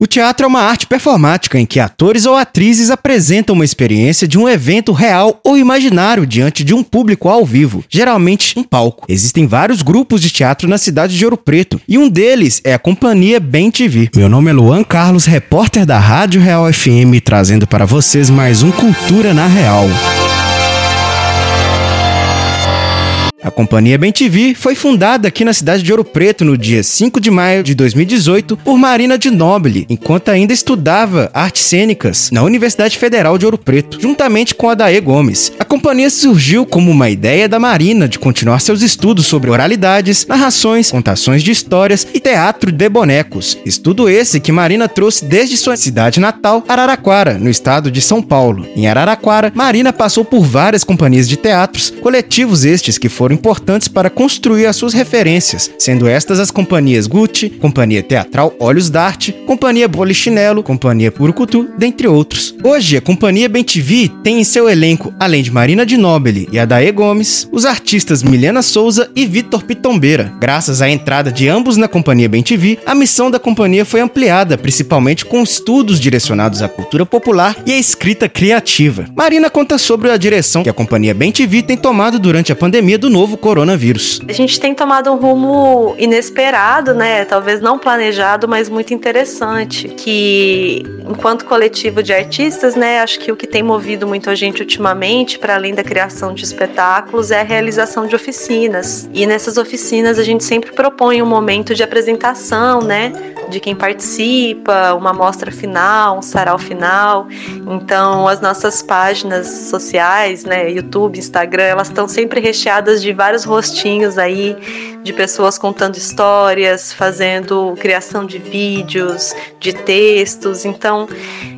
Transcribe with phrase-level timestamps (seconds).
[0.00, 4.38] O teatro é uma arte performática em que atores ou atrizes apresentam uma experiência de
[4.38, 9.04] um evento real ou imaginário diante de um público ao vivo, geralmente um palco.
[9.08, 12.78] Existem vários grupos de teatro na cidade de Ouro Preto e um deles é a
[12.78, 14.08] Companhia Bem TV.
[14.14, 18.70] Meu nome é Luan Carlos, repórter da Rádio Real FM, trazendo para vocês mais um
[18.70, 19.88] Cultura na Real.
[23.40, 27.20] A Companhia Bem TV foi fundada aqui na cidade de Ouro Preto no dia 5
[27.20, 32.98] de maio de 2018 por Marina de Nobile, enquanto ainda estudava artes cênicas na Universidade
[32.98, 35.52] Federal de Ouro Preto, juntamente com Adaê Gomes.
[35.56, 40.90] A companhia surgiu como uma ideia da Marina de continuar seus estudos sobre oralidades, narrações,
[40.90, 43.56] contações de histórias e teatro de bonecos.
[43.64, 48.66] Estudo esse que Marina trouxe desde sua cidade natal, Araraquara, no estado de São Paulo.
[48.74, 53.88] Em Araraquara, Marina passou por várias companhias de teatros, coletivos estes que foram foram importantes
[53.88, 59.86] para construir as suas referências, sendo estas as companhias Gucci, Companhia Teatral Olhos d'Arte, Companhia
[59.86, 62.54] Polichinelo, Companhia Purucutu, dentre outros.
[62.64, 66.58] Hoje, a Companhia Bem TV tem em seu elenco, além de Marina de Nobile e
[66.58, 70.32] Adaê Gomes, os artistas Milena Souza e Vitor Pitombeira.
[70.40, 74.56] Graças à entrada de ambos na Companhia Bem TV, a missão da companhia foi ampliada,
[74.56, 79.04] principalmente com estudos direcionados à cultura popular e à escrita criativa.
[79.14, 82.96] Marina conta sobre a direção que a Companhia Bem TV tem tomado durante a pandemia
[82.96, 84.20] do novo coronavírus.
[84.28, 87.24] A gente tem tomado um rumo inesperado, né?
[87.24, 89.88] Talvez não planejado, mas muito interessante.
[89.88, 94.60] Que enquanto coletivo de artistas, né, acho que o que tem movido muito a gente
[94.60, 99.08] ultimamente, para além da criação de espetáculos, é a realização de oficinas.
[99.12, 103.12] E nessas oficinas a gente sempre propõe um momento de apresentação, né?
[103.48, 107.26] De quem participa, uma mostra final, um sarau final.
[107.66, 114.18] Então, as nossas páginas sociais, né, YouTube, Instagram, elas estão sempre recheadas de vários rostinhos
[114.18, 114.56] aí
[115.02, 120.64] de pessoas contando histórias, fazendo criação de vídeos, de textos.
[120.64, 121.08] Então,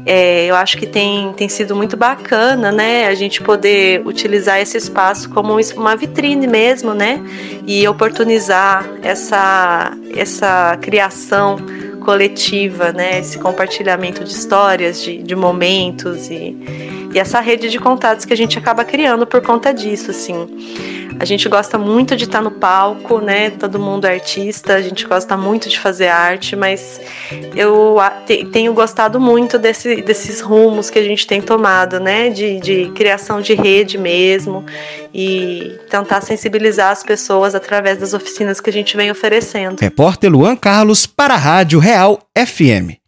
[0.07, 4.77] é, eu acho que tem, tem sido muito bacana, né, a gente poder utilizar esse
[4.77, 7.21] espaço como uma vitrine mesmo, né,
[7.67, 11.59] e oportunizar essa, essa criação
[12.01, 13.21] coletiva, né?
[13.21, 16.57] Esse compartilhamento de histórias, de, de momentos e,
[17.15, 20.49] e essa rede de contatos que a gente acaba criando por conta disso, assim.
[21.21, 23.51] A gente gosta muito de estar no palco, né?
[23.51, 26.99] Todo mundo é artista, a gente gosta muito de fazer arte, mas
[27.55, 27.99] eu
[28.51, 32.31] tenho gostado muito desse, desses rumos que a gente tem tomado, né?
[32.31, 34.65] De, de criação de rede mesmo
[35.13, 39.79] e tentar sensibilizar as pessoas através das oficinas que a gente vem oferecendo.
[39.79, 43.00] Repórter Luan Carlos para a Rádio Real FM.